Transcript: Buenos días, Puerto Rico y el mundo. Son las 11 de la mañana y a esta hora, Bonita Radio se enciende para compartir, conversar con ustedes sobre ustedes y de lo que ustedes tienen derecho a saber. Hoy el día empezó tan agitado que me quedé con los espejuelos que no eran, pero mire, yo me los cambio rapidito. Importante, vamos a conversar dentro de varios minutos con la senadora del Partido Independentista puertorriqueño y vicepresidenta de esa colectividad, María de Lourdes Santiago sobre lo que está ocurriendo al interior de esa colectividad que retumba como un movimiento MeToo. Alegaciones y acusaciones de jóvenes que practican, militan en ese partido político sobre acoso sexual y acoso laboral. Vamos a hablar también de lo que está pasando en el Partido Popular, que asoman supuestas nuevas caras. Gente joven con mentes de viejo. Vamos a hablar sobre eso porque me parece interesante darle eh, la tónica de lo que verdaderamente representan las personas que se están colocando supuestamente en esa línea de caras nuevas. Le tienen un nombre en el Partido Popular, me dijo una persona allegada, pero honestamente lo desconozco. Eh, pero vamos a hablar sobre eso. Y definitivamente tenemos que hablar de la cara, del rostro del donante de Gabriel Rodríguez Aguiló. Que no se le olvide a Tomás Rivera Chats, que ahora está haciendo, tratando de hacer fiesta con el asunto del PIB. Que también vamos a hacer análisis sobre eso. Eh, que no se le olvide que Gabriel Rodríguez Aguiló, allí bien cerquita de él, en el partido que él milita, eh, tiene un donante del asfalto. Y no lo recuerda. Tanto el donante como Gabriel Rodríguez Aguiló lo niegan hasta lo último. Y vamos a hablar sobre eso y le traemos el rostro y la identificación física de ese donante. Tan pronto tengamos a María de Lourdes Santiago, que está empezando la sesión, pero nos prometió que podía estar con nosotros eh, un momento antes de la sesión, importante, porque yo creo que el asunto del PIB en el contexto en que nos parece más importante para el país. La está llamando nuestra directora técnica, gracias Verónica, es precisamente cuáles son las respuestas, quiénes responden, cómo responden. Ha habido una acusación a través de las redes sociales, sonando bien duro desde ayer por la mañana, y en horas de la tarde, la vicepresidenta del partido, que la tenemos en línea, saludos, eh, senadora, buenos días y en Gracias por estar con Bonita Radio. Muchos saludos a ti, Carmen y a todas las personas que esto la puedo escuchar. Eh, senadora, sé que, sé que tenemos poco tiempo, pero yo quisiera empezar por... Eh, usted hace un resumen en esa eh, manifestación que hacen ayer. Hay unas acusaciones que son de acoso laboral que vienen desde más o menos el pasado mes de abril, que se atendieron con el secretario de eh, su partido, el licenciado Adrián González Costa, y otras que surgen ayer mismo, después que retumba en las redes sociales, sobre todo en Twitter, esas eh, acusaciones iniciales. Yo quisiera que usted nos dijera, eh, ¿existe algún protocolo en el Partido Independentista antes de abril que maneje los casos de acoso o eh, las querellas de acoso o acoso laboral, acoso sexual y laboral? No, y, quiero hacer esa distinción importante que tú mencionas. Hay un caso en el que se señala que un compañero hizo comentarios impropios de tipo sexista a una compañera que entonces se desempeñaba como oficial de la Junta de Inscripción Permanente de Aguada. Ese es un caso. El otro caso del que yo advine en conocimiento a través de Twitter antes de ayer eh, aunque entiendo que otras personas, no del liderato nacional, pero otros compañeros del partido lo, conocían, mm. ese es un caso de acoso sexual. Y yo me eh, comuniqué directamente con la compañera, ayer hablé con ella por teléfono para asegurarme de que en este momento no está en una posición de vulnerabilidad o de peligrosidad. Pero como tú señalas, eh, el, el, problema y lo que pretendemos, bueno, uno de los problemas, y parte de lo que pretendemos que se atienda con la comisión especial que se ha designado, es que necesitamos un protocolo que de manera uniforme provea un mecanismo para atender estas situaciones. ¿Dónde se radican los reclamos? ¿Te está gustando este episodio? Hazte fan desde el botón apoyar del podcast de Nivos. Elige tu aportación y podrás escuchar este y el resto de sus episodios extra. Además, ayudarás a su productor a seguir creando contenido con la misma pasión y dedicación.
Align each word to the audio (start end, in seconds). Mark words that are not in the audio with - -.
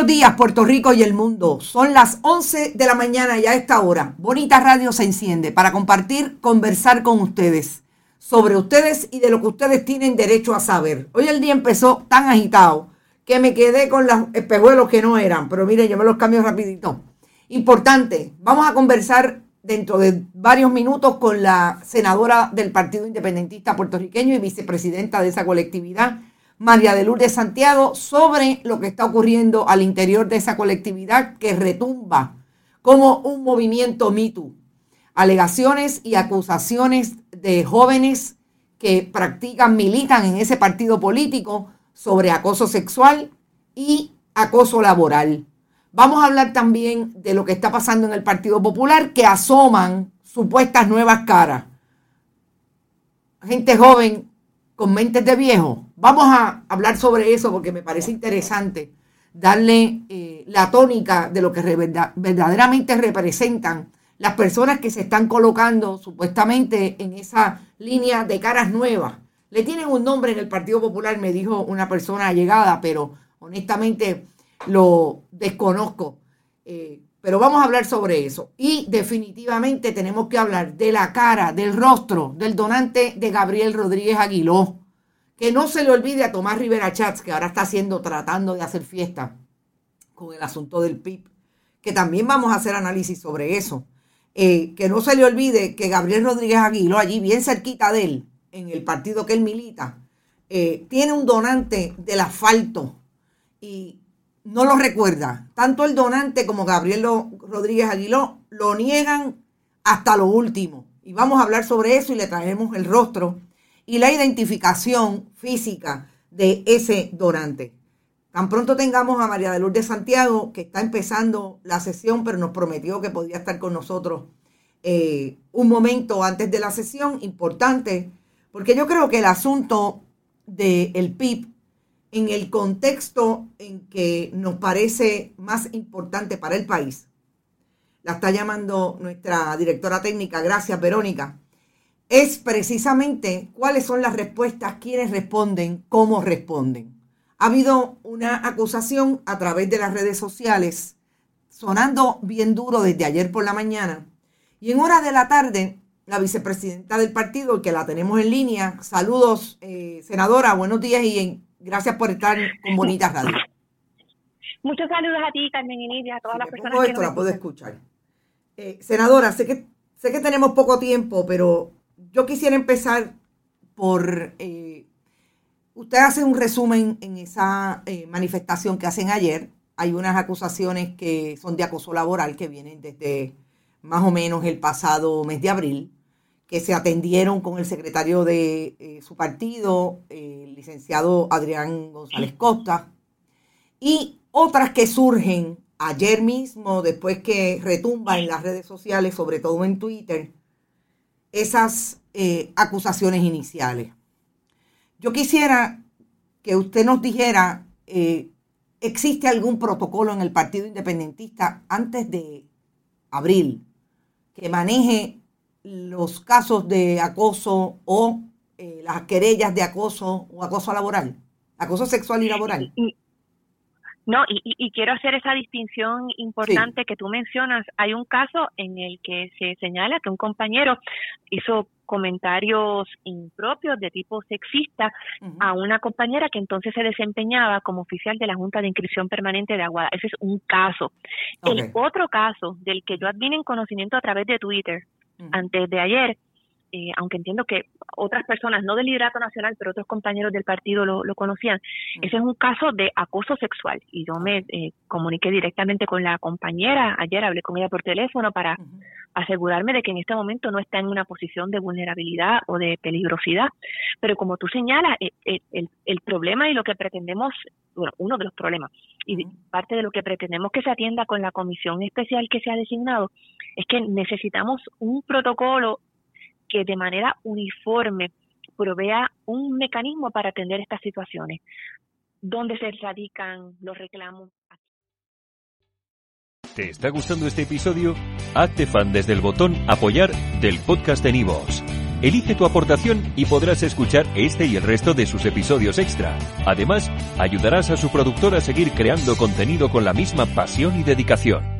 Buenos 0.00 0.16
días, 0.16 0.34
Puerto 0.34 0.64
Rico 0.64 0.94
y 0.94 1.02
el 1.02 1.12
mundo. 1.12 1.60
Son 1.60 1.92
las 1.92 2.20
11 2.22 2.72
de 2.74 2.86
la 2.86 2.94
mañana 2.94 3.38
y 3.38 3.44
a 3.44 3.54
esta 3.54 3.80
hora, 3.80 4.14
Bonita 4.16 4.58
Radio 4.58 4.92
se 4.92 5.04
enciende 5.04 5.52
para 5.52 5.72
compartir, 5.72 6.40
conversar 6.40 7.02
con 7.02 7.20
ustedes 7.20 7.82
sobre 8.18 8.56
ustedes 8.56 9.08
y 9.10 9.20
de 9.20 9.28
lo 9.28 9.42
que 9.42 9.48
ustedes 9.48 9.84
tienen 9.84 10.16
derecho 10.16 10.54
a 10.54 10.60
saber. 10.60 11.10
Hoy 11.12 11.28
el 11.28 11.42
día 11.42 11.52
empezó 11.52 12.06
tan 12.08 12.30
agitado 12.30 12.88
que 13.26 13.40
me 13.40 13.52
quedé 13.52 13.90
con 13.90 14.06
los 14.06 14.28
espejuelos 14.32 14.88
que 14.88 15.02
no 15.02 15.18
eran, 15.18 15.50
pero 15.50 15.66
mire, 15.66 15.86
yo 15.86 15.98
me 15.98 16.04
los 16.06 16.16
cambio 16.16 16.40
rapidito. 16.40 17.02
Importante, 17.48 18.32
vamos 18.38 18.66
a 18.66 18.72
conversar 18.72 19.42
dentro 19.62 19.98
de 19.98 20.24
varios 20.32 20.72
minutos 20.72 21.18
con 21.18 21.42
la 21.42 21.78
senadora 21.84 22.50
del 22.54 22.72
Partido 22.72 23.06
Independentista 23.06 23.76
puertorriqueño 23.76 24.34
y 24.34 24.38
vicepresidenta 24.38 25.20
de 25.20 25.28
esa 25.28 25.44
colectividad, 25.44 26.22
María 26.60 26.94
de 26.94 27.04
Lourdes 27.04 27.32
Santiago 27.32 27.94
sobre 27.94 28.60
lo 28.64 28.80
que 28.80 28.88
está 28.88 29.06
ocurriendo 29.06 29.66
al 29.66 29.80
interior 29.80 30.28
de 30.28 30.36
esa 30.36 30.58
colectividad 30.58 31.38
que 31.38 31.56
retumba 31.56 32.36
como 32.82 33.20
un 33.20 33.42
movimiento 33.42 34.10
MeToo. 34.10 34.52
Alegaciones 35.14 36.02
y 36.04 36.16
acusaciones 36.16 37.14
de 37.30 37.64
jóvenes 37.64 38.36
que 38.76 39.08
practican, 39.10 39.74
militan 39.74 40.26
en 40.26 40.36
ese 40.36 40.58
partido 40.58 41.00
político 41.00 41.70
sobre 41.94 42.30
acoso 42.30 42.66
sexual 42.66 43.30
y 43.74 44.12
acoso 44.34 44.82
laboral. 44.82 45.46
Vamos 45.92 46.22
a 46.22 46.26
hablar 46.26 46.52
también 46.52 47.14
de 47.22 47.32
lo 47.32 47.46
que 47.46 47.52
está 47.52 47.72
pasando 47.72 48.06
en 48.06 48.12
el 48.12 48.22
Partido 48.22 48.60
Popular, 48.60 49.14
que 49.14 49.24
asoman 49.24 50.12
supuestas 50.22 50.86
nuevas 50.88 51.20
caras. 51.24 51.64
Gente 53.42 53.78
joven 53.78 54.30
con 54.76 54.92
mentes 54.92 55.24
de 55.24 55.36
viejo. 55.36 55.86
Vamos 56.00 56.24
a 56.28 56.64
hablar 56.68 56.96
sobre 56.96 57.34
eso 57.34 57.52
porque 57.52 57.72
me 57.72 57.82
parece 57.82 58.10
interesante 58.10 58.90
darle 59.34 60.00
eh, 60.08 60.44
la 60.46 60.70
tónica 60.70 61.28
de 61.28 61.42
lo 61.42 61.52
que 61.52 61.60
verdaderamente 62.16 62.96
representan 62.96 63.92
las 64.16 64.32
personas 64.32 64.80
que 64.80 64.90
se 64.90 65.02
están 65.02 65.28
colocando 65.28 65.98
supuestamente 65.98 66.96
en 66.98 67.12
esa 67.12 67.60
línea 67.78 68.24
de 68.24 68.40
caras 68.40 68.70
nuevas. 68.70 69.18
Le 69.50 69.62
tienen 69.62 69.88
un 69.88 70.02
nombre 70.02 70.32
en 70.32 70.38
el 70.38 70.48
Partido 70.48 70.80
Popular, 70.80 71.18
me 71.18 71.32
dijo 71.32 71.60
una 71.60 71.86
persona 71.86 72.28
allegada, 72.28 72.80
pero 72.80 73.16
honestamente 73.38 74.26
lo 74.68 75.24
desconozco. 75.30 76.16
Eh, 76.64 77.02
pero 77.20 77.38
vamos 77.38 77.60
a 77.60 77.64
hablar 77.64 77.84
sobre 77.84 78.24
eso. 78.24 78.52
Y 78.56 78.86
definitivamente 78.88 79.92
tenemos 79.92 80.28
que 80.28 80.38
hablar 80.38 80.78
de 80.78 80.92
la 80.92 81.12
cara, 81.12 81.52
del 81.52 81.76
rostro 81.76 82.34
del 82.38 82.56
donante 82.56 83.12
de 83.18 83.30
Gabriel 83.30 83.74
Rodríguez 83.74 84.16
Aguiló. 84.18 84.78
Que 85.40 85.52
no 85.52 85.68
se 85.68 85.84
le 85.84 85.90
olvide 85.90 86.22
a 86.22 86.32
Tomás 86.32 86.58
Rivera 86.58 86.92
Chats, 86.92 87.22
que 87.22 87.32
ahora 87.32 87.46
está 87.46 87.62
haciendo, 87.62 88.02
tratando 88.02 88.54
de 88.54 88.60
hacer 88.60 88.82
fiesta 88.82 89.38
con 90.14 90.34
el 90.34 90.42
asunto 90.42 90.82
del 90.82 90.98
PIB. 90.98 91.24
Que 91.80 91.92
también 91.92 92.26
vamos 92.26 92.52
a 92.52 92.56
hacer 92.56 92.74
análisis 92.74 93.18
sobre 93.18 93.56
eso. 93.56 93.86
Eh, 94.34 94.74
que 94.74 94.90
no 94.90 95.00
se 95.00 95.16
le 95.16 95.24
olvide 95.24 95.74
que 95.74 95.88
Gabriel 95.88 96.24
Rodríguez 96.24 96.58
Aguiló, 96.58 96.98
allí 96.98 97.20
bien 97.20 97.42
cerquita 97.42 97.90
de 97.90 98.04
él, 98.04 98.28
en 98.52 98.68
el 98.68 98.84
partido 98.84 99.24
que 99.24 99.32
él 99.32 99.40
milita, 99.40 99.96
eh, 100.50 100.84
tiene 100.90 101.14
un 101.14 101.24
donante 101.24 101.94
del 101.96 102.20
asfalto. 102.20 102.96
Y 103.62 103.98
no 104.44 104.66
lo 104.66 104.76
recuerda. 104.76 105.48
Tanto 105.54 105.86
el 105.86 105.94
donante 105.94 106.44
como 106.44 106.66
Gabriel 106.66 107.02
Rodríguez 107.02 107.88
Aguiló 107.88 108.40
lo 108.50 108.74
niegan 108.74 109.36
hasta 109.84 110.18
lo 110.18 110.26
último. 110.26 110.84
Y 111.02 111.14
vamos 111.14 111.40
a 111.40 111.44
hablar 111.44 111.64
sobre 111.64 111.96
eso 111.96 112.12
y 112.12 112.16
le 112.16 112.26
traemos 112.26 112.76
el 112.76 112.84
rostro 112.84 113.40
y 113.90 113.98
la 113.98 114.12
identificación 114.12 115.30
física 115.34 116.08
de 116.30 116.62
ese 116.64 117.10
donante. 117.12 117.74
Tan 118.30 118.48
pronto 118.48 118.76
tengamos 118.76 119.20
a 119.20 119.26
María 119.26 119.50
de 119.50 119.58
Lourdes 119.58 119.86
Santiago, 119.86 120.52
que 120.52 120.60
está 120.60 120.80
empezando 120.80 121.58
la 121.64 121.80
sesión, 121.80 122.22
pero 122.22 122.38
nos 122.38 122.52
prometió 122.52 123.00
que 123.00 123.10
podía 123.10 123.38
estar 123.38 123.58
con 123.58 123.72
nosotros 123.72 124.26
eh, 124.84 125.40
un 125.50 125.68
momento 125.68 126.22
antes 126.22 126.48
de 126.52 126.60
la 126.60 126.70
sesión, 126.70 127.18
importante, 127.22 128.12
porque 128.52 128.76
yo 128.76 128.86
creo 128.86 129.08
que 129.08 129.18
el 129.18 129.24
asunto 129.24 130.04
del 130.46 131.12
PIB 131.16 131.48
en 132.12 132.28
el 132.28 132.48
contexto 132.48 133.48
en 133.58 133.88
que 133.88 134.30
nos 134.32 134.54
parece 134.58 135.34
más 135.36 135.68
importante 135.72 136.38
para 136.38 136.54
el 136.54 136.64
país. 136.64 137.08
La 138.04 138.12
está 138.12 138.30
llamando 138.30 138.98
nuestra 139.00 139.56
directora 139.56 140.00
técnica, 140.00 140.42
gracias 140.42 140.80
Verónica, 140.80 141.40
es 142.10 142.38
precisamente 142.38 143.48
cuáles 143.54 143.86
son 143.86 144.02
las 144.02 144.14
respuestas, 144.14 144.74
quiénes 144.80 145.10
responden, 145.10 145.84
cómo 145.88 146.20
responden. 146.20 146.92
Ha 147.38 147.46
habido 147.46 147.96
una 148.02 148.46
acusación 148.46 149.22
a 149.24 149.38
través 149.38 149.70
de 149.70 149.78
las 149.78 149.94
redes 149.94 150.18
sociales, 150.18 150.96
sonando 151.48 152.18
bien 152.20 152.54
duro 152.54 152.82
desde 152.82 153.06
ayer 153.06 153.30
por 153.30 153.44
la 153.44 153.54
mañana, 153.54 154.04
y 154.60 154.72
en 154.72 154.80
horas 154.80 155.02
de 155.02 155.12
la 155.12 155.28
tarde, 155.28 155.78
la 156.04 156.18
vicepresidenta 156.18 156.98
del 156.98 157.12
partido, 157.12 157.62
que 157.62 157.72
la 157.72 157.86
tenemos 157.86 158.20
en 158.20 158.30
línea, 158.30 158.82
saludos, 158.82 159.56
eh, 159.60 160.02
senadora, 160.02 160.52
buenos 160.54 160.80
días 160.80 161.02
y 161.02 161.18
en 161.18 161.50
Gracias 161.60 161.96
por 161.96 162.10
estar 162.10 162.38
con 162.62 162.74
Bonita 162.74 163.10
Radio. 163.10 163.36
Muchos 164.62 164.88
saludos 164.88 165.18
a 165.26 165.30
ti, 165.30 165.50
Carmen 165.52 165.78
y 165.78 166.10
a 166.10 166.18
todas 166.20 166.38
las 166.38 166.48
personas 166.48 166.80
que 166.80 166.86
esto 166.86 167.02
la 167.02 167.14
puedo 167.14 167.28
escuchar. 167.28 167.74
Eh, 168.56 168.78
senadora, 168.80 169.30
sé 169.30 169.46
que, 169.46 169.66
sé 169.96 170.10
que 170.10 170.20
tenemos 170.20 170.52
poco 170.52 170.78
tiempo, 170.78 171.26
pero 171.26 171.70
yo 172.12 172.26
quisiera 172.26 172.56
empezar 172.56 173.14
por... 173.74 174.34
Eh, 174.38 174.86
usted 175.74 175.98
hace 175.98 176.24
un 176.24 176.34
resumen 176.34 176.98
en 177.00 177.16
esa 177.16 177.82
eh, 177.86 178.06
manifestación 178.06 178.78
que 178.78 178.86
hacen 178.86 179.10
ayer. 179.10 179.50
Hay 179.76 179.92
unas 179.92 180.16
acusaciones 180.16 180.94
que 180.96 181.36
son 181.36 181.56
de 181.56 181.64
acoso 181.64 181.92
laboral 181.92 182.36
que 182.36 182.48
vienen 182.48 182.80
desde 182.80 183.34
más 183.82 184.04
o 184.04 184.10
menos 184.10 184.44
el 184.44 184.58
pasado 184.58 185.24
mes 185.24 185.40
de 185.40 185.48
abril, 185.48 185.92
que 186.46 186.60
se 186.60 186.74
atendieron 186.74 187.40
con 187.40 187.58
el 187.58 187.64
secretario 187.64 188.24
de 188.24 188.76
eh, 188.78 189.00
su 189.02 189.16
partido, 189.16 190.00
el 190.08 190.54
licenciado 190.54 191.28
Adrián 191.30 191.92
González 191.92 192.34
Costa, 192.34 192.92
y 193.78 194.20
otras 194.32 194.70
que 194.70 194.86
surgen 194.86 195.58
ayer 195.78 196.20
mismo, 196.22 196.82
después 196.82 197.22
que 197.22 197.58
retumba 197.62 198.18
en 198.18 198.26
las 198.26 198.42
redes 198.42 198.66
sociales, 198.66 199.14
sobre 199.14 199.40
todo 199.40 199.64
en 199.64 199.78
Twitter, 199.78 200.32
esas 201.32 202.00
eh, 202.14 202.52
acusaciones 202.56 203.22
iniciales. 203.22 203.92
Yo 204.98 205.12
quisiera 205.12 205.82
que 206.42 206.56
usted 206.56 206.84
nos 206.84 207.00
dijera, 207.00 207.66
eh, 207.86 208.30
¿existe 208.80 209.28
algún 209.28 209.58
protocolo 209.58 210.12
en 210.12 210.20
el 210.20 210.32
Partido 210.32 210.66
Independentista 210.66 211.62
antes 211.68 212.10
de 212.10 212.44
abril 213.10 213.64
que 214.34 214.48
maneje 214.48 215.20
los 215.62 216.20
casos 216.20 216.68
de 216.68 217.00
acoso 217.00 217.78
o 217.84 218.20
eh, 218.58 218.80
las 218.84 219.02
querellas 219.02 219.54
de 219.54 219.62
acoso 219.62 220.26
o 220.32 220.42
acoso 220.42 220.72
laboral, 220.72 221.16
acoso 221.58 221.86
sexual 221.86 222.22
y 222.22 222.28
laboral? 222.28 222.72
No, 224.10 224.24
y, 224.28 224.70
quiero 224.72 224.92
hacer 224.92 225.14
esa 225.14 225.34
distinción 225.34 226.08
importante 226.16 226.84
que 226.84 226.96
tú 226.96 227.08
mencionas. 227.08 227.64
Hay 227.76 227.94
un 227.94 228.04
caso 228.04 228.48
en 228.56 228.76
el 228.78 228.98
que 229.02 229.30
se 229.38 229.54
señala 229.60 230.00
que 230.00 230.10
un 230.10 230.16
compañero 230.16 230.78
hizo 231.30 231.68
comentarios 231.86 232.88
impropios 233.04 233.78
de 233.78 233.90
tipo 233.90 234.20
sexista 234.22 234.92
a 235.38 235.52
una 235.52 235.78
compañera 235.78 236.28
que 236.28 236.40
entonces 236.40 236.74
se 236.74 236.82
desempeñaba 236.82 237.60
como 237.60 237.82
oficial 237.82 238.18
de 238.18 238.26
la 238.26 238.34
Junta 238.34 238.60
de 238.60 238.68
Inscripción 238.68 239.08
Permanente 239.08 239.56
de 239.56 239.62
Aguada. 239.62 239.90
Ese 239.92 240.08
es 240.08 240.14
un 240.18 240.40
caso. 240.40 240.92
El 241.44 241.70
otro 241.72 242.08
caso 242.08 242.56
del 242.60 242.82
que 242.84 242.98
yo 242.98 243.06
advine 243.06 243.36
en 243.36 243.44
conocimiento 243.44 243.96
a 243.96 244.00
través 244.00 244.26
de 244.26 244.38
Twitter 244.40 244.82
antes 245.32 245.70
de 245.70 245.80
ayer 245.80 246.16
eh, 246.72 246.92
aunque 246.96 247.16
entiendo 247.16 247.44
que 247.44 247.64
otras 247.96 248.24
personas, 248.26 248.62
no 248.64 248.74
del 248.74 248.86
liderato 248.86 249.18
nacional, 249.18 249.56
pero 249.58 249.72
otros 249.72 249.86
compañeros 249.86 250.32
del 250.32 250.44
partido 250.44 250.84
lo, 250.84 251.14
conocían, 251.14 251.58
mm. 251.58 252.04
ese 252.04 252.16
es 252.16 252.22
un 252.22 252.34
caso 252.34 252.72
de 252.72 252.90
acoso 252.94 253.36
sexual. 253.36 253.80
Y 253.90 254.04
yo 254.06 254.14
me 254.20 254.44
eh, 254.48 254.72
comuniqué 254.88 255.30
directamente 255.30 255.86
con 255.86 256.02
la 256.02 256.18
compañera, 256.18 256.96
ayer 256.98 257.24
hablé 257.24 257.42
con 257.42 257.58
ella 257.58 257.68
por 257.68 257.82
teléfono 257.82 258.32
para 258.32 258.56
asegurarme 259.14 259.72
de 259.72 259.82
que 259.82 259.90
en 259.90 259.98
este 259.98 260.14
momento 260.14 260.50
no 260.50 260.58
está 260.58 260.78
en 260.78 260.86
una 260.86 261.04
posición 261.04 261.50
de 261.50 261.58
vulnerabilidad 261.58 262.40
o 262.46 262.58
de 262.58 262.78
peligrosidad. 262.80 263.48
Pero 264.00 264.16
como 264.16 264.36
tú 264.36 264.46
señalas, 264.48 264.96
eh, 265.00 265.40
el, 265.52 265.68
el, 265.84 266.00
problema 266.00 266.48
y 266.48 266.54
lo 266.54 266.62
que 266.62 266.74
pretendemos, 266.74 267.34
bueno, 267.74 267.92
uno 267.98 268.18
de 268.18 268.24
los 268.24 268.34
problemas, 268.34 268.70
y 269.06 269.26
parte 269.50 269.74
de 269.74 269.82
lo 269.82 269.90
que 269.90 270.02
pretendemos 270.02 270.52
que 270.52 270.62
se 270.62 270.70
atienda 270.70 271.06
con 271.06 271.22
la 271.22 271.32
comisión 271.32 271.82
especial 271.82 272.28
que 272.30 272.40
se 272.40 272.50
ha 272.50 272.56
designado, 272.56 273.10
es 273.56 273.66
que 273.66 273.80
necesitamos 273.80 274.62
un 274.78 275.02
protocolo 275.02 275.80
que 276.50 276.64
de 276.64 276.76
manera 276.76 277.16
uniforme 277.22 278.10
provea 278.56 279.10
un 279.24 279.56
mecanismo 279.56 280.10
para 280.10 280.30
atender 280.30 280.60
estas 280.60 280.80
situaciones. 280.82 281.40
¿Dónde 282.20 282.58
se 282.58 282.70
radican 282.82 283.54
los 283.62 283.78
reclamos? 283.78 284.30
¿Te 286.54 286.68
está 286.68 286.90
gustando 286.90 287.26
este 287.26 287.42
episodio? 287.42 287.94
Hazte 288.34 288.66
fan 288.66 288.92
desde 288.92 289.12
el 289.12 289.20
botón 289.20 289.54
apoyar 289.68 290.10
del 290.40 290.58
podcast 290.58 291.02
de 291.02 291.12
Nivos. 291.12 291.62
Elige 292.02 292.34
tu 292.34 292.44
aportación 292.44 293.12
y 293.14 293.26
podrás 293.26 293.62
escuchar 293.62 294.06
este 294.14 294.46
y 294.46 294.56
el 294.56 294.62
resto 294.62 294.92
de 294.94 295.06
sus 295.06 295.24
episodios 295.26 295.78
extra. 295.78 296.18
Además, 296.46 296.90
ayudarás 297.18 297.70
a 297.70 297.76
su 297.76 297.90
productor 297.90 298.34
a 298.34 298.40
seguir 298.40 298.72
creando 298.72 299.16
contenido 299.16 299.70
con 299.70 299.84
la 299.84 299.92
misma 299.92 300.26
pasión 300.26 300.78
y 300.80 300.82
dedicación. 300.82 301.59